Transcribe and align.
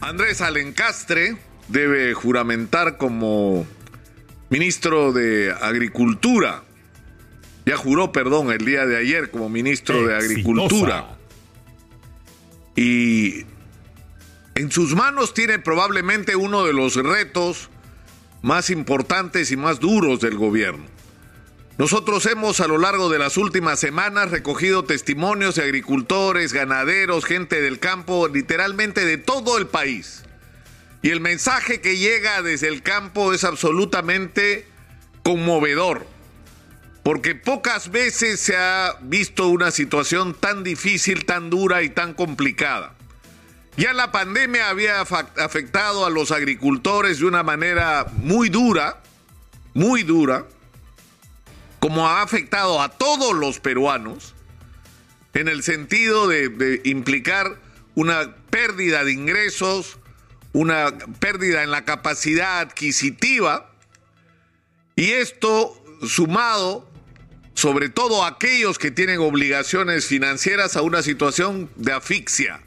Andrés 0.00 0.40
Alencastre 0.40 1.36
debe 1.68 2.14
juramentar 2.14 2.96
como 2.96 3.66
ministro 4.48 5.12
de 5.12 5.52
Agricultura. 5.52 6.64
Ya 7.66 7.76
juró, 7.76 8.10
perdón, 8.10 8.50
el 8.50 8.64
día 8.64 8.86
de 8.86 8.96
ayer 8.96 9.30
como 9.30 9.48
ministro 9.48 10.06
de 10.06 10.16
Agricultura. 10.16 11.18
Y 12.74 13.44
en 14.54 14.70
sus 14.70 14.94
manos 14.94 15.34
tiene 15.34 15.58
probablemente 15.58 16.34
uno 16.34 16.64
de 16.64 16.72
los 16.72 16.96
retos 16.96 17.68
más 18.42 18.70
importantes 18.70 19.50
y 19.52 19.56
más 19.56 19.80
duros 19.80 20.20
del 20.20 20.36
gobierno. 20.36 20.84
Nosotros 21.80 22.26
hemos 22.26 22.60
a 22.60 22.68
lo 22.68 22.76
largo 22.76 23.08
de 23.08 23.18
las 23.18 23.38
últimas 23.38 23.80
semanas 23.80 24.30
recogido 24.30 24.84
testimonios 24.84 25.54
de 25.54 25.62
agricultores, 25.62 26.52
ganaderos, 26.52 27.24
gente 27.24 27.62
del 27.62 27.78
campo, 27.78 28.28
literalmente 28.28 29.06
de 29.06 29.16
todo 29.16 29.56
el 29.56 29.66
país. 29.66 30.22
Y 31.00 31.08
el 31.08 31.22
mensaje 31.22 31.80
que 31.80 31.96
llega 31.96 32.42
desde 32.42 32.68
el 32.68 32.82
campo 32.82 33.32
es 33.32 33.44
absolutamente 33.44 34.66
conmovedor, 35.22 36.06
porque 37.02 37.34
pocas 37.34 37.90
veces 37.90 38.40
se 38.40 38.58
ha 38.58 38.98
visto 39.00 39.48
una 39.48 39.70
situación 39.70 40.34
tan 40.34 40.62
difícil, 40.62 41.24
tan 41.24 41.48
dura 41.48 41.82
y 41.82 41.88
tan 41.88 42.12
complicada. 42.12 42.94
Ya 43.78 43.94
la 43.94 44.12
pandemia 44.12 44.68
había 44.68 45.00
afectado 45.00 46.04
a 46.04 46.10
los 46.10 46.30
agricultores 46.30 47.20
de 47.20 47.24
una 47.24 47.42
manera 47.42 48.04
muy 48.18 48.50
dura, 48.50 49.00
muy 49.72 50.02
dura, 50.02 50.44
como 51.80 52.06
ha 52.06 52.22
afectado 52.22 52.80
a 52.80 52.90
todos 52.90 53.34
los 53.34 53.58
peruanos, 53.58 54.34
en 55.32 55.48
el 55.48 55.62
sentido 55.62 56.28
de, 56.28 56.80
implicar 56.84 57.58
una 57.94 58.36
pérdida 58.50 59.02
de 59.02 59.12
ingresos, 59.12 59.98
una 60.52 60.96
pérdida 61.18 61.62
en 61.62 61.70
la 61.70 61.84
capacidad 61.84 62.60
adquisitiva, 62.60 63.72
y 64.94 65.12
esto 65.12 65.82
sumado 66.06 66.88
sobre 67.54 67.88
todo 67.88 68.24
a 68.24 68.28
aquellos 68.28 68.78
que 68.78 68.90
tienen 68.90 69.18
obligaciones 69.18 70.06
financieras 70.06 70.76
a 70.76 70.82
una 70.82 71.02
situación 71.02 71.70
de 71.76 71.92
asfixia, 71.92 72.60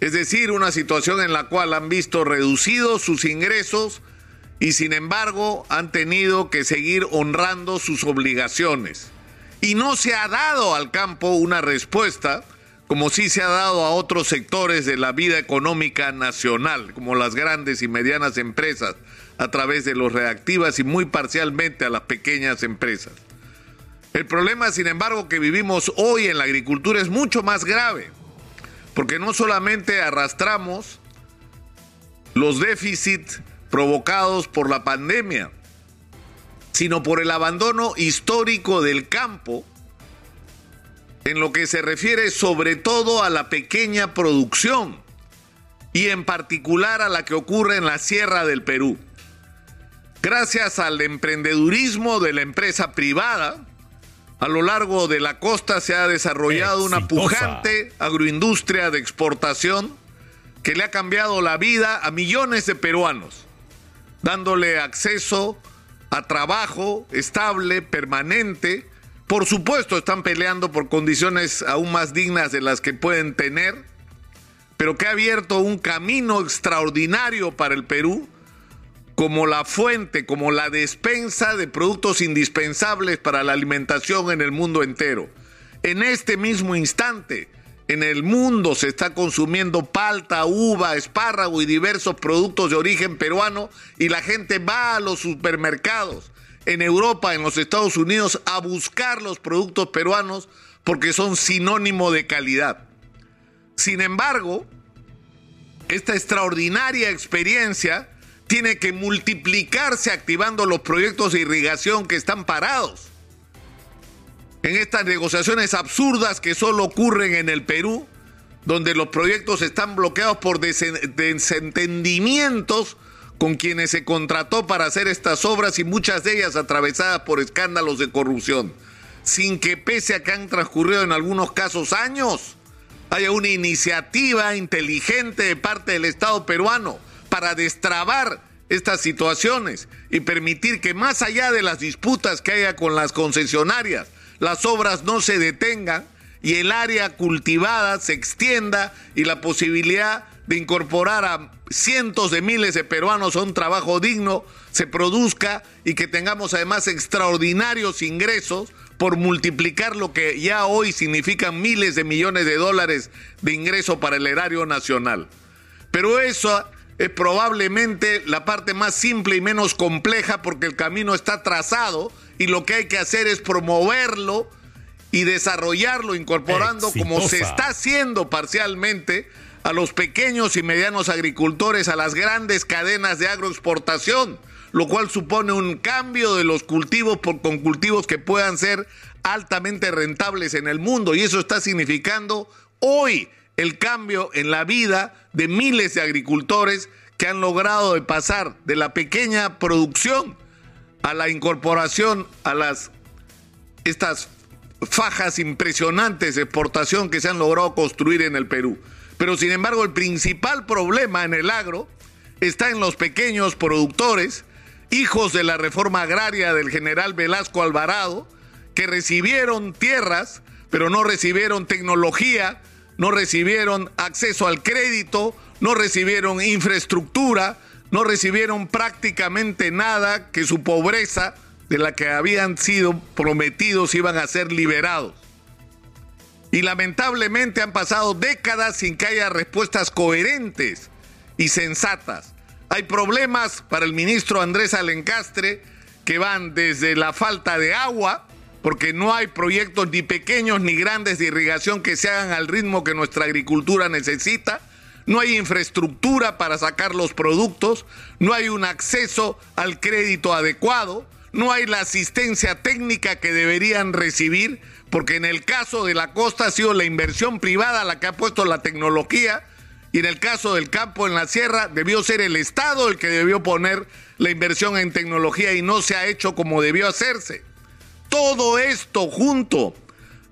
es 0.00 0.12
decir, 0.12 0.50
una 0.50 0.72
situación 0.72 1.20
en 1.20 1.32
la 1.32 1.48
cual 1.48 1.74
han 1.74 1.88
visto 1.88 2.24
reducidos 2.24 3.02
sus 3.02 3.24
ingresos 3.26 4.00
y 4.60 4.72
sin 4.72 4.92
embargo 4.92 5.66
han 5.70 5.90
tenido 5.90 6.50
que 6.50 6.64
seguir 6.64 7.06
honrando 7.10 7.78
sus 7.78 8.04
obligaciones. 8.04 9.10
Y 9.62 9.74
no 9.74 9.96
se 9.96 10.14
ha 10.14 10.28
dado 10.28 10.74
al 10.74 10.90
campo 10.90 11.30
una 11.30 11.60
respuesta 11.60 12.44
como 12.86 13.08
sí 13.08 13.28
se 13.30 13.40
ha 13.40 13.48
dado 13.48 13.84
a 13.84 13.90
otros 13.90 14.26
sectores 14.26 14.84
de 14.84 14.96
la 14.96 15.12
vida 15.12 15.38
económica 15.38 16.10
nacional, 16.10 16.92
como 16.92 17.14
las 17.14 17.36
grandes 17.36 17.82
y 17.82 17.88
medianas 17.88 18.36
empresas, 18.36 18.96
a 19.38 19.48
través 19.48 19.84
de 19.84 19.94
los 19.94 20.12
reactivas 20.12 20.80
y 20.80 20.82
muy 20.82 21.04
parcialmente 21.04 21.84
a 21.84 21.88
las 21.88 22.00
pequeñas 22.00 22.64
empresas. 22.64 23.12
El 24.12 24.26
problema, 24.26 24.72
sin 24.72 24.88
embargo, 24.88 25.28
que 25.28 25.38
vivimos 25.38 25.92
hoy 25.98 26.26
en 26.26 26.38
la 26.38 26.44
agricultura 26.44 27.00
es 27.00 27.10
mucho 27.10 27.44
más 27.44 27.64
grave, 27.64 28.10
porque 28.92 29.20
no 29.20 29.32
solamente 29.34 30.02
arrastramos 30.02 30.98
los 32.34 32.58
déficits 32.58 33.40
provocados 33.70 34.48
por 34.48 34.68
la 34.68 34.84
pandemia, 34.84 35.50
sino 36.72 37.02
por 37.02 37.20
el 37.20 37.30
abandono 37.30 37.94
histórico 37.96 38.82
del 38.82 39.08
campo 39.08 39.64
en 41.24 41.38
lo 41.38 41.52
que 41.52 41.66
se 41.66 41.82
refiere 41.82 42.30
sobre 42.30 42.76
todo 42.76 43.22
a 43.22 43.30
la 43.30 43.48
pequeña 43.48 44.14
producción 44.14 44.98
y 45.92 46.08
en 46.08 46.24
particular 46.24 47.02
a 47.02 47.08
la 47.08 47.24
que 47.24 47.34
ocurre 47.34 47.76
en 47.76 47.84
la 47.84 47.98
Sierra 47.98 48.44
del 48.44 48.62
Perú. 48.62 48.98
Gracias 50.22 50.78
al 50.78 51.00
emprendedurismo 51.00 52.20
de 52.20 52.32
la 52.32 52.42
empresa 52.42 52.92
privada, 52.92 53.66
a 54.38 54.48
lo 54.48 54.62
largo 54.62 55.08
de 55.08 55.20
la 55.20 55.38
costa 55.38 55.80
se 55.80 55.94
ha 55.94 56.08
desarrollado 56.08 56.84
una 56.84 57.06
pujante 57.08 57.92
agroindustria 57.98 58.90
de 58.90 58.98
exportación 58.98 59.94
que 60.62 60.74
le 60.74 60.84
ha 60.84 60.90
cambiado 60.90 61.42
la 61.42 61.56
vida 61.56 62.00
a 62.02 62.10
millones 62.10 62.66
de 62.66 62.74
peruanos 62.74 63.46
dándole 64.22 64.78
acceso 64.78 65.60
a 66.10 66.26
trabajo 66.26 67.06
estable, 67.12 67.82
permanente. 67.82 68.86
Por 69.26 69.46
supuesto, 69.46 69.98
están 69.98 70.22
peleando 70.22 70.72
por 70.72 70.88
condiciones 70.88 71.62
aún 71.62 71.92
más 71.92 72.12
dignas 72.12 72.52
de 72.52 72.60
las 72.60 72.80
que 72.80 72.94
pueden 72.94 73.34
tener, 73.34 73.84
pero 74.76 74.96
que 74.96 75.06
ha 75.06 75.10
abierto 75.10 75.58
un 75.58 75.78
camino 75.78 76.40
extraordinario 76.40 77.52
para 77.52 77.74
el 77.74 77.84
Perú 77.84 78.28
como 79.14 79.46
la 79.46 79.64
fuente, 79.66 80.24
como 80.24 80.50
la 80.50 80.70
despensa 80.70 81.54
de 81.54 81.68
productos 81.68 82.22
indispensables 82.22 83.18
para 83.18 83.44
la 83.44 83.52
alimentación 83.52 84.30
en 84.30 84.40
el 84.40 84.50
mundo 84.50 84.82
entero. 84.82 85.28
En 85.82 86.02
este 86.02 86.36
mismo 86.36 86.74
instante, 86.74 87.48
en 87.90 88.04
el 88.04 88.22
mundo 88.22 88.76
se 88.76 88.86
está 88.86 89.14
consumiendo 89.14 89.84
palta, 89.84 90.44
uva, 90.44 90.94
espárrago 90.94 91.60
y 91.60 91.66
diversos 91.66 92.14
productos 92.14 92.70
de 92.70 92.76
origen 92.76 93.18
peruano 93.18 93.68
y 93.98 94.08
la 94.08 94.22
gente 94.22 94.60
va 94.60 94.94
a 94.94 95.00
los 95.00 95.18
supermercados 95.18 96.30
en 96.66 96.82
Europa, 96.82 97.34
en 97.34 97.42
los 97.42 97.56
Estados 97.56 97.96
Unidos, 97.96 98.40
a 98.44 98.60
buscar 98.60 99.22
los 99.22 99.40
productos 99.40 99.88
peruanos 99.88 100.48
porque 100.84 101.12
son 101.12 101.36
sinónimo 101.36 102.12
de 102.12 102.28
calidad. 102.28 102.86
Sin 103.74 104.00
embargo, 104.00 104.66
esta 105.88 106.14
extraordinaria 106.14 107.10
experiencia 107.10 108.08
tiene 108.46 108.78
que 108.78 108.92
multiplicarse 108.92 110.12
activando 110.12 110.64
los 110.64 110.82
proyectos 110.82 111.32
de 111.32 111.40
irrigación 111.40 112.06
que 112.06 112.14
están 112.14 112.44
parados 112.44 113.10
en 114.62 114.76
estas 114.76 115.04
negociaciones 115.04 115.74
absurdas 115.74 116.40
que 116.40 116.54
solo 116.54 116.84
ocurren 116.84 117.34
en 117.34 117.48
el 117.48 117.64
Perú, 117.64 118.06
donde 118.64 118.94
los 118.94 119.08
proyectos 119.08 119.62
están 119.62 119.96
bloqueados 119.96 120.36
por 120.38 120.60
desentendimientos 120.60 122.96
con 123.38 123.54
quienes 123.54 123.90
se 123.90 124.04
contrató 124.04 124.66
para 124.66 124.84
hacer 124.84 125.08
estas 125.08 125.46
obras 125.46 125.78
y 125.78 125.84
muchas 125.84 126.24
de 126.24 126.36
ellas 126.36 126.56
atravesadas 126.56 127.20
por 127.20 127.40
escándalos 127.40 127.98
de 127.98 128.10
corrupción, 128.10 128.74
sin 129.22 129.58
que 129.58 129.78
pese 129.78 130.14
a 130.14 130.22
que 130.22 130.32
han 130.32 130.48
transcurrido 130.48 131.02
en 131.02 131.12
algunos 131.12 131.52
casos 131.52 131.94
años, 131.94 132.56
haya 133.08 133.30
una 133.30 133.48
iniciativa 133.48 134.54
inteligente 134.56 135.44
de 135.44 135.56
parte 135.56 135.92
del 135.92 136.04
Estado 136.04 136.44
peruano 136.44 136.98
para 137.30 137.54
destrabar 137.54 138.42
estas 138.68 139.00
situaciones 139.00 139.88
y 140.10 140.20
permitir 140.20 140.82
que 140.82 140.92
más 140.92 141.22
allá 141.22 141.50
de 141.50 141.62
las 141.62 141.80
disputas 141.80 142.42
que 142.42 142.52
haya 142.52 142.76
con 142.76 142.94
las 142.94 143.12
concesionarias, 143.12 144.08
las 144.40 144.64
obras 144.64 145.04
no 145.04 145.20
se 145.20 145.38
detengan 145.38 146.04
y 146.42 146.54
el 146.54 146.72
área 146.72 147.16
cultivada 147.16 148.00
se 148.00 148.14
extienda 148.14 148.92
y 149.14 149.24
la 149.24 149.40
posibilidad 149.40 150.24
de 150.46 150.56
incorporar 150.56 151.24
a 151.24 151.52
cientos 151.68 152.32
de 152.32 152.42
miles 152.42 152.74
de 152.74 152.82
peruanos 152.82 153.36
a 153.36 153.42
un 153.42 153.54
trabajo 153.54 154.00
digno 154.00 154.44
se 154.72 154.86
produzca 154.86 155.62
y 155.84 155.94
que 155.94 156.08
tengamos 156.08 156.54
además 156.54 156.88
extraordinarios 156.88 158.02
ingresos 158.02 158.70
por 158.98 159.16
multiplicar 159.16 159.94
lo 159.94 160.12
que 160.12 160.40
ya 160.40 160.66
hoy 160.66 160.92
significan 160.92 161.60
miles 161.60 161.94
de 161.94 162.04
millones 162.04 162.46
de 162.46 162.56
dólares 162.56 163.10
de 163.42 163.52
ingreso 163.52 164.00
para 164.00 164.16
el 164.16 164.26
erario 164.26 164.66
nacional. 164.66 165.28
Pero 165.90 166.20
eso 166.20 166.66
es 166.98 167.10
probablemente 167.10 168.22
la 168.26 168.44
parte 168.44 168.74
más 168.74 168.94
simple 168.94 169.36
y 169.36 169.40
menos 169.40 169.74
compleja 169.74 170.42
porque 170.42 170.66
el 170.66 170.76
camino 170.76 171.14
está 171.14 171.42
trazado 171.42 172.12
y 172.40 172.46
lo 172.46 172.64
que 172.64 172.72
hay 172.72 172.84
que 172.86 172.96
hacer 172.96 173.26
es 173.26 173.38
promoverlo 173.38 174.48
y 175.12 175.24
desarrollarlo, 175.24 176.14
incorporando 176.14 176.90
como 176.90 177.20
se 177.20 177.42
está 177.42 177.68
haciendo 177.68 178.30
parcialmente 178.30 179.28
a 179.62 179.74
los 179.74 179.92
pequeños 179.92 180.56
y 180.56 180.62
medianos 180.62 181.10
agricultores, 181.10 181.88
a 181.88 181.96
las 181.96 182.14
grandes 182.14 182.64
cadenas 182.64 183.18
de 183.18 183.28
agroexportación, 183.28 184.38
lo 184.72 184.88
cual 184.88 185.10
supone 185.10 185.52
un 185.52 185.76
cambio 185.76 186.34
de 186.34 186.44
los 186.44 186.62
cultivos 186.62 187.18
por, 187.18 187.42
con 187.42 187.58
cultivos 187.58 188.06
que 188.06 188.18
puedan 188.18 188.56
ser 188.56 188.88
altamente 189.22 189.90
rentables 189.90 190.54
en 190.54 190.66
el 190.66 190.78
mundo. 190.78 191.14
Y 191.14 191.20
eso 191.20 191.40
está 191.40 191.60
significando 191.60 192.48
hoy 192.78 193.28
el 193.58 193.76
cambio 193.76 194.30
en 194.32 194.50
la 194.50 194.64
vida 194.64 195.12
de 195.34 195.46
miles 195.46 195.92
de 195.92 196.00
agricultores 196.00 196.88
que 197.18 197.26
han 197.26 197.42
logrado 197.42 197.92
de 197.92 198.00
pasar 198.00 198.56
de 198.64 198.76
la 198.76 198.94
pequeña 198.94 199.58
producción 199.58 200.39
a 201.02 201.14
la 201.14 201.28
incorporación 201.28 202.26
a 202.44 202.54
las 202.54 202.90
estas 203.84 204.28
fajas 204.82 205.38
impresionantes 205.38 206.34
de 206.34 206.42
exportación 206.42 207.10
que 207.10 207.20
se 207.20 207.28
han 207.28 207.38
logrado 207.38 207.74
construir 207.74 208.22
en 208.22 208.36
el 208.36 208.46
Perú. 208.46 208.78
Pero 209.18 209.36
sin 209.36 209.50
embargo, 209.52 209.84
el 209.84 209.92
principal 209.92 210.66
problema 210.66 211.24
en 211.24 211.34
el 211.34 211.50
agro 211.50 211.88
está 212.40 212.70
en 212.70 212.80
los 212.80 212.96
pequeños 212.96 213.56
productores, 213.56 214.44
hijos 214.90 215.32
de 215.32 215.44
la 215.44 215.56
reforma 215.58 216.02
agraria 216.02 216.54
del 216.54 216.70
general 216.70 217.14
Velasco 217.14 217.62
Alvarado, 217.62 218.26
que 218.74 218.86
recibieron 218.86 219.72
tierras, 219.72 220.42
pero 220.70 220.88
no 220.88 221.04
recibieron 221.04 221.66
tecnología, 221.66 222.62
no 222.96 223.10
recibieron 223.10 223.90
acceso 223.96 224.46
al 224.46 224.62
crédito, 224.62 225.36
no 225.60 225.74
recibieron 225.74 226.42
infraestructura, 226.42 227.58
no 227.90 228.04
recibieron 228.04 228.68
prácticamente 228.68 229.70
nada 229.70 230.30
que 230.30 230.44
su 230.44 230.62
pobreza 230.62 231.34
de 231.68 231.78
la 231.78 231.92
que 231.92 232.08
habían 232.08 232.58
sido 232.58 232.98
prometidos 233.14 233.94
iban 233.94 234.16
a 234.16 234.26
ser 234.26 234.52
liberados. 234.52 235.14
Y 236.52 236.62
lamentablemente 236.62 237.62
han 237.62 237.72
pasado 237.72 238.14
décadas 238.14 238.76
sin 238.76 238.96
que 238.96 239.06
haya 239.06 239.28
respuestas 239.28 239.90
coherentes 239.90 240.90
y 241.36 241.48
sensatas. 241.48 242.34
Hay 242.68 242.84
problemas 242.84 243.62
para 243.68 243.84
el 243.84 243.92
ministro 243.92 244.40
Andrés 244.40 244.74
Alencastre 244.74 245.62
que 246.04 246.18
van 246.18 246.54
desde 246.54 246.96
la 246.96 247.12
falta 247.12 247.58
de 247.58 247.74
agua, 247.74 248.26
porque 248.62 248.92
no 248.92 249.14
hay 249.14 249.28
proyectos 249.28 249.90
ni 249.90 250.02
pequeños 250.02 250.60
ni 250.60 250.74
grandes 250.74 251.18
de 251.18 251.26
irrigación 251.26 251.82
que 251.82 251.96
se 251.96 252.10
hagan 252.10 252.32
al 252.32 252.48
ritmo 252.48 252.82
que 252.82 252.94
nuestra 252.94 253.24
agricultura 253.24 253.88
necesita, 253.88 254.60
no 255.06 255.20
hay 255.20 255.36
infraestructura 255.36 256.38
para 256.38 256.58
sacar 256.58 256.94
los 256.94 257.14
productos, 257.14 257.86
no 258.18 258.32
hay 258.32 258.48
un 258.48 258.64
acceso 258.64 259.38
al 259.56 259.80
crédito 259.80 260.32
adecuado, 260.32 261.06
no 261.32 261.52
hay 261.52 261.66
la 261.66 261.80
asistencia 261.80 262.62
técnica 262.62 263.16
que 263.16 263.32
deberían 263.32 263.92
recibir, 263.92 264.60
porque 264.90 265.16
en 265.16 265.24
el 265.24 265.44
caso 265.44 265.84
de 265.84 265.94
la 265.94 266.12
costa 266.12 266.46
ha 266.46 266.50
sido 266.50 266.74
la 266.74 266.84
inversión 266.84 267.38
privada 267.40 267.84
la 267.84 268.00
que 268.00 268.08
ha 268.08 268.16
puesto 268.16 268.44
la 268.44 268.62
tecnología, 268.62 269.44
y 269.92 269.98
en 269.98 270.06
el 270.06 270.20
caso 270.20 270.54
del 270.54 270.70
campo 270.70 271.06
en 271.06 271.14
la 271.14 271.26
sierra 271.26 271.68
debió 271.68 272.02
ser 272.02 272.20
el 272.20 272.36
Estado 272.36 272.88
el 272.88 272.96
que 272.96 273.08
debió 273.08 273.42
poner 273.42 273.88
la 274.18 274.30
inversión 274.30 274.76
en 274.76 274.92
tecnología 274.92 275.52
y 275.54 275.62
no 275.62 275.82
se 275.82 275.96
ha 275.96 276.06
hecho 276.06 276.34
como 276.34 276.62
debió 276.62 276.86
hacerse. 276.86 277.42
Todo 278.08 278.58
esto 278.58 279.08
junto 279.08 279.74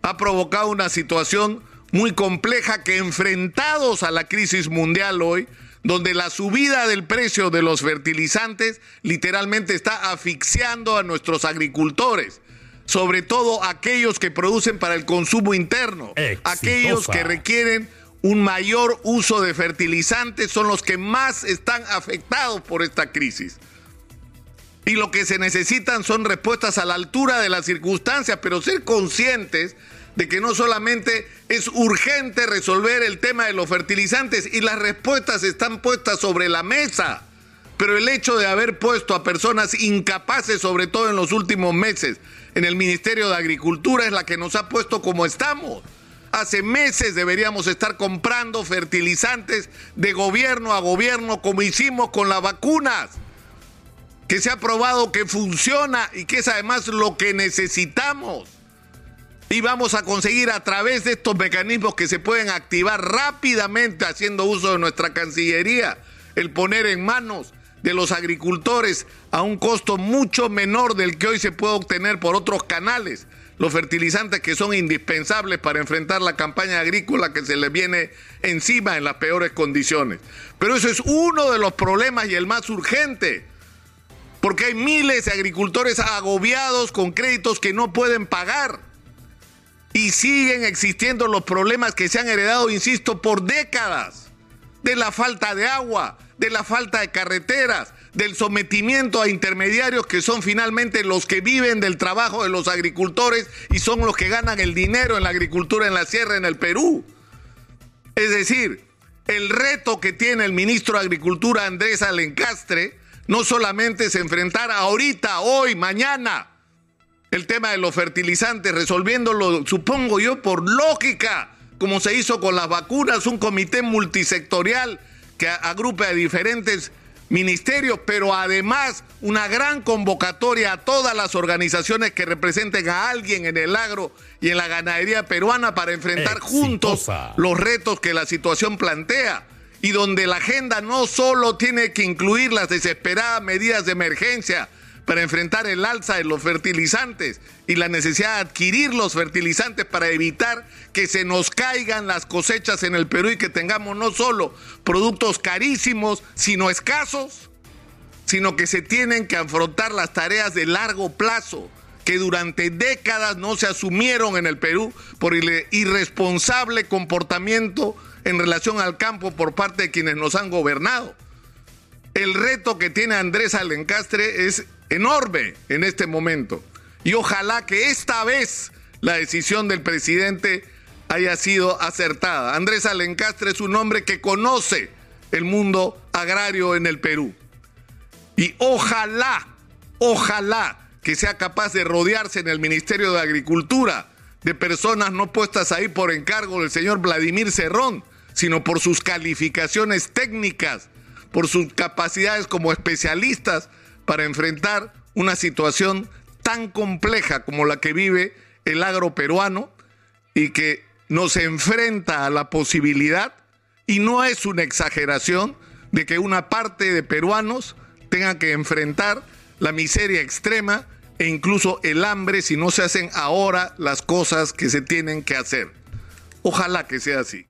ha 0.03 0.17
provocado 0.17 0.69
una 0.69 0.88
situación 0.88 1.62
muy 1.93 2.12
compleja 2.12 2.82
que 2.82 2.99
enfrentados 2.99 4.02
a 4.02 4.11
la 4.11 4.29
crisis 4.29 4.69
mundial 4.69 5.23
hoy, 5.23 5.49
donde 5.82 6.14
la 6.14 6.29
subida 6.31 6.87
del 6.87 7.05
precio 7.05 7.50
de 7.50 7.62
los 7.62 7.81
fertilizantes 7.81 8.81
literalmente 9.02 9.75
está 9.75 10.11
asfixiando 10.11 10.99
a 10.99 11.02
nuestros 11.02 11.44
agricultores, 11.44 12.40
sobre 12.85 13.23
todo 13.23 13.62
aquellos 13.64 14.19
que 14.19 14.31
producen 14.31 14.79
para 14.79 14.94
el 14.94 15.05
consumo 15.05 15.55
interno, 15.55 16.12
aquellos 16.44 17.06
que 17.06 17.23
requieren 17.23 17.88
un 18.23 18.43
mayor 18.43 19.00
uso 19.05 19.41
de 19.41 19.55
fertilizantes 19.55 20.50
son 20.50 20.67
los 20.67 20.82
que 20.82 20.99
más 20.99 21.44
están 21.44 21.82
afectados 21.91 22.61
por 22.62 22.82
esta 22.82 23.12
crisis. 23.12 23.58
Y 24.84 24.93
lo 24.93 25.11
que 25.11 25.26
se 25.26 25.38
necesitan 25.38 26.02
son 26.02 26.25
respuestas 26.25 26.79
a 26.79 26.84
la 26.84 26.94
altura 26.94 27.41
de 27.41 27.50
las 27.50 27.67
circunstancias, 27.67 28.38
pero 28.43 28.62
ser 28.62 28.84
conscientes 28.84 29.76
de 30.19 30.29
que 30.29 30.41
no 30.41 30.53
solamente 30.53 31.29
es 31.49 31.69
urgente 31.69 32.44
resolver 32.49 33.05
el 33.05 33.20
tema 33.20 33.47
de 33.47 33.53
los 33.53 33.69
fertilizantes 33.69 34.53
y 34.53 34.61
las 34.61 34.76
respuestas 34.76 35.44
están 35.44 35.81
puestas 35.81 36.19
sobre 36.19 36.49
la 36.49 36.65
mesa, 36.65 37.23
pero 37.76 37.97
el 37.97 38.09
hecho 38.09 38.37
de 38.37 38.49
haber 38.49 38.81
puesto 38.81 39.15
a 39.15 39.23
personas 39.23 39.75
incapaces, 39.75 40.61
sobre 40.61 40.88
todo 40.88 41.09
en 41.09 41.15
los 41.15 41.31
últimos 41.31 41.73
meses, 41.73 42.19
en 42.56 42.65
el 42.65 42.75
Ministerio 42.75 43.29
de 43.29 43.37
Agricultura 43.37 44.06
es 44.06 44.11
la 44.11 44.26
que 44.26 44.37
nos 44.37 44.56
ha 44.56 44.69
puesto 44.69 45.03
como 45.03 45.25
estamos. 45.25 45.85
Hace 46.32 46.65
meses 46.65 47.15
deberíamos 47.15 47.69
estar 47.69 47.97
comprando 47.97 48.65
fertilizantes 48.65 49.70
de 49.94 50.15
gobierno 50.15 50.73
a 50.73 50.81
gobierno 50.81 51.43
como 51.43 51.62
hicimos 51.62 52.11
con 52.11 52.29
las 52.29 52.43
vacunas 52.43 53.11
que 54.26 54.41
se 54.41 54.50
ha 54.50 54.56
probado 54.56 55.12
que 55.12 55.26
funciona 55.26 56.11
y 56.12 56.25
que 56.25 56.38
es 56.38 56.49
además 56.49 56.88
lo 56.88 57.17
que 57.17 57.35
necesitamos. 57.35 58.57
Y 59.50 59.62
vamos 59.62 59.95
a 59.95 60.03
conseguir 60.03 60.50
a 60.50 60.62
través 60.62 61.05
de 61.05 61.12
estos 61.12 61.35
mecanismos 61.37 61.95
que 61.95 62.06
se 62.06 62.19
pueden 62.19 62.50
activar 62.50 63.00
rápidamente 63.00 64.05
haciendo 64.05 64.45
uso 64.45 64.73
de 64.73 64.79
nuestra 64.79 65.15
Cancillería, 65.15 65.97
el 66.35 66.50
poner 66.50 66.85
en 66.87 67.05
manos 67.05 67.55
de 67.83 67.95
los 67.95 68.12
agricultores 68.12 69.06
a 69.31 69.41
un 69.41 69.56
costo 69.56 69.97
mucho 69.97 70.50
menor 70.50 70.97
del 70.97 71.17
que 71.17 71.29
hoy 71.29 71.39
se 71.39 71.53
puede 71.53 71.75
obtener 71.75 72.21
por 72.21 72.37
otros 72.37 72.62
canales, 72.65 73.27
los 73.56 73.73
fertilizantes 73.73 74.41
que 74.41 74.55
son 74.55 74.75
indispensables 74.75 75.59
para 75.59 75.81
enfrentar 75.81 76.21
la 76.21 76.37
campaña 76.37 76.81
agrícola 76.81 77.33
que 77.33 77.44
se 77.44 77.56
les 77.56 77.73
viene 77.73 78.11
encima 78.43 78.99
en 78.99 79.05
las 79.05 79.15
peores 79.15 79.53
condiciones. 79.53 80.21
Pero 80.59 80.77
eso 80.77 80.89
es 80.89 81.01
uno 81.01 81.51
de 81.51 81.59
los 81.59 81.73
problemas 81.73 82.29
y 82.29 82.35
el 82.35 82.47
más 82.47 82.69
urgente 82.69 83.44
porque 84.41 84.67
hay 84.67 84.75
miles 84.75 85.25
de 85.25 85.33
agricultores 85.33 85.99
agobiados 85.99 86.93
con 86.93 87.12
créditos 87.12 87.59
que 87.59 87.73
no 87.73 87.93
pueden 87.93 88.27
pagar. 88.27 88.88
Y 89.93 90.11
siguen 90.11 90.64
existiendo 90.64 91.26
los 91.26 91.44
problemas 91.44 91.94
que 91.94 92.08
se 92.08 92.19
han 92.19 92.29
heredado, 92.29 92.70
insisto, 92.70 93.23
por 93.23 93.43
décadas. 93.43 94.31
De 94.82 94.94
la 94.96 95.11
falta 95.12 95.55
de 95.55 95.67
agua, 95.67 96.19
de 96.38 96.50
la 96.50 96.62
falta 96.62 97.00
de 97.00 97.11
carreteras, 97.11 97.93
del 98.14 98.35
sometimiento 98.35 99.20
a 99.20 99.29
intermediarios 99.29 100.06
que 100.06 100.23
son 100.23 100.43
finalmente 100.43 101.05
los 101.05 101.26
que 101.26 101.40
viven 101.40 101.81
del 101.81 101.99
trabajo 101.99 102.43
de 102.43 102.49
los 102.49 102.69
agricultores 102.69 103.49
y 103.70 103.79
son 103.79 104.00
los 104.00 104.17
que 104.17 104.29
ganan 104.29 104.61
el 104.61 104.75
dinero 104.75 105.17
en 105.17 105.25
la 105.25 105.31
agricultura 105.31 105.87
en 105.87 105.94
la 105.94 106.06
sierra 106.06 106.37
en 106.37 106.44
el 106.44 106.56
Perú. 106.56 107.05
Es 108.14 108.31
decir, 108.31 108.84
el 109.26 109.50
reto 109.50 110.00
que 110.00 110.12
tiene 110.12 110.44
el 110.44 110.52
ministro 110.52 110.94
de 110.94 111.05
Agricultura 111.05 111.67
Andrés 111.67 112.02
Alencastre 112.02 112.99
no 113.26 113.44
solamente 113.44 114.06
es 114.06 114.14
enfrentar 114.14 114.70
ahorita, 114.70 115.41
hoy, 115.41 115.75
mañana, 115.75 116.49
el 117.31 117.47
tema 117.47 117.71
de 117.71 117.79
los 117.79 117.95
fertilizantes, 117.95 118.73
resolviéndolo, 118.73 119.67
supongo 119.67 120.19
yo, 120.21 120.41
por 120.41 120.69
lógica, 120.69 121.51
como 121.79 122.01
se 122.01 122.15
hizo 122.15 122.41
con 122.41 122.55
las 122.55 122.69
vacunas, 122.69 123.27
un 123.27 123.39
comité 123.39 123.83
multisectorial 123.83 124.99
que 125.37 125.49
agrupe 125.49 126.05
a 126.05 126.13
diferentes 126.13 126.91
ministerios, 127.29 128.01
pero 128.07 128.35
además 128.35 129.05
una 129.21 129.49
gran 129.49 129.83
convocatoria 129.83 130.73
a 130.73 130.77
todas 130.79 131.15
las 131.15 131.35
organizaciones 131.35 132.13
que 132.13 132.25
representen 132.25 132.89
a 132.89 133.11
alguien 133.11 133.45
en 133.45 133.57
el 133.59 133.77
agro 133.77 134.13
y 134.41 134.49
en 134.49 134.57
la 134.57 134.67
ganadería 134.67 135.27
peruana 135.27 135.75
para 135.75 135.93
enfrentar 135.93 136.41
juntos 136.41 137.07
los 137.37 137.59
retos 137.59 138.01
que 138.01 138.15
la 138.15 138.25
situación 138.25 138.79
plantea 138.79 139.47
y 139.83 139.91
donde 139.91 140.27
la 140.27 140.37
agenda 140.37 140.81
no 140.81 141.07
solo 141.07 141.57
tiene 141.57 141.93
que 141.93 142.03
incluir 142.03 142.53
las 142.53 142.69
desesperadas 142.69 143.43
medidas 143.43 143.85
de 143.85 143.93
emergencia 143.93 144.69
para 145.08 145.22
enfrentar 145.22 145.66
el 145.66 145.87
alza 145.87 146.16
de 146.16 146.25
los 146.25 146.43
fertilizantes 146.43 147.40
y 147.66 147.76
la 147.76 147.88
necesidad 147.88 148.34
de 148.34 148.40
adquirir 148.43 148.93
los 148.93 149.14
fertilizantes 149.14 149.87
para 149.87 150.10
evitar 150.10 150.69
que 150.93 151.06
se 151.06 151.25
nos 151.25 151.49
caigan 151.49 152.06
las 152.06 152.26
cosechas 152.26 152.82
en 152.82 152.94
el 152.94 153.06
Perú 153.06 153.31
y 153.31 153.38
que 153.38 153.49
tengamos 153.49 153.96
no 153.96 154.10
solo 154.10 154.55
productos 154.84 155.38
carísimos, 155.38 156.22
sino 156.34 156.69
escasos, 156.69 157.49
sino 158.27 158.55
que 158.55 158.67
se 158.67 158.82
tienen 158.82 159.27
que 159.27 159.38
afrontar 159.38 159.93
las 159.93 160.12
tareas 160.12 160.53
de 160.53 160.67
largo 160.67 161.10
plazo 161.10 161.70
que 162.05 162.19
durante 162.19 162.69
décadas 162.69 163.38
no 163.38 163.56
se 163.56 163.67
asumieron 163.67 164.36
en 164.36 164.46
el 164.46 164.58
Perú 164.58 164.93
por 165.19 165.34
el 165.34 165.65
irresponsable 165.70 166.84
comportamiento 166.84 167.96
en 168.24 168.38
relación 168.38 168.79
al 168.79 168.98
campo 168.98 169.31
por 169.31 169.55
parte 169.55 169.84
de 169.84 169.91
quienes 169.91 170.17
nos 170.17 170.34
han 170.34 170.50
gobernado. 170.50 171.17
El 172.19 172.34
reto 172.34 172.79
que 172.79 172.91
tiene 172.91 173.15
Andrés 173.15 173.55
Alencastre 173.55 174.48
es 174.48 174.65
enorme 174.91 175.55
en 175.69 175.84
este 175.84 176.08
momento. 176.08 176.65
Y 177.05 177.15
ojalá 177.15 177.65
que 177.65 177.91
esta 177.91 178.25
vez 178.25 178.72
la 179.01 179.13
decisión 179.15 179.69
del 179.69 179.82
presidente 179.82 180.65
haya 181.06 181.37
sido 181.37 181.81
acertada. 181.81 182.56
Andrés 182.56 182.87
Alencastre 182.87 183.53
es 183.53 183.60
un 183.60 183.77
hombre 183.77 184.03
que 184.03 184.20
conoce 184.20 184.91
el 185.31 185.44
mundo 185.44 185.96
agrario 186.13 186.75
en 186.75 186.89
el 186.89 186.98
Perú. 186.98 187.37
Y 188.34 188.56
ojalá, 188.58 189.46
ojalá 189.98 190.89
que 191.05 191.15
sea 191.15 191.39
capaz 191.39 191.72
de 191.72 191.84
rodearse 191.84 192.41
en 192.41 192.48
el 192.48 192.58
Ministerio 192.58 193.13
de 193.13 193.20
Agricultura 193.20 194.10
de 194.43 194.56
personas 194.56 195.13
no 195.13 195.32
puestas 195.32 195.70
ahí 195.70 195.87
por 195.87 196.10
encargo 196.10 196.63
del 196.63 196.72
señor 196.72 196.98
Vladimir 196.98 197.53
Cerrón, 197.53 198.03
sino 198.32 198.65
por 198.65 198.81
sus 198.81 199.03
calificaciones 199.03 200.10
técnicas, 200.10 200.89
por 201.32 201.49
sus 201.49 201.73
capacidades 201.73 202.47
como 202.47 202.73
especialistas 202.73 203.69
para 204.05 204.25
enfrentar 204.25 204.93
una 205.15 205.37
situación 205.37 206.08
tan 206.43 206.70
compleja 206.70 207.44
como 207.44 207.67
la 207.67 207.79
que 207.79 207.93
vive 207.93 208.35
el 208.65 208.82
agro 208.82 209.15
peruano 209.15 209.70
y 210.35 210.51
que 210.51 210.85
nos 211.08 211.37
enfrenta 211.37 212.27
a 212.27 212.31
la 212.31 212.51
posibilidad, 212.51 213.35
y 213.87 213.99
no 213.99 214.25
es 214.25 214.44
una 214.47 214.63
exageración, 214.63 215.56
de 215.91 216.05
que 216.05 216.19
una 216.19 216.49
parte 216.49 216.93
de 216.93 217.03
peruanos 217.03 217.77
tenga 218.11 218.39
que 218.39 218.53
enfrentar 218.53 219.23
la 219.58 219.73
miseria 219.73 220.20
extrema 220.20 220.87
e 221.19 221.27
incluso 221.27 221.81
el 221.82 222.05
hambre 222.05 222.43
si 222.43 222.56
no 222.56 222.70
se 222.70 222.82
hacen 222.82 223.11
ahora 223.15 223.75
las 223.79 224.03
cosas 224.03 224.53
que 224.53 224.69
se 224.69 224.82
tienen 224.82 225.23
que 225.23 225.37
hacer. 225.37 225.70
Ojalá 226.43 226.87
que 226.87 227.01
sea 227.01 227.20
así. 227.20 227.47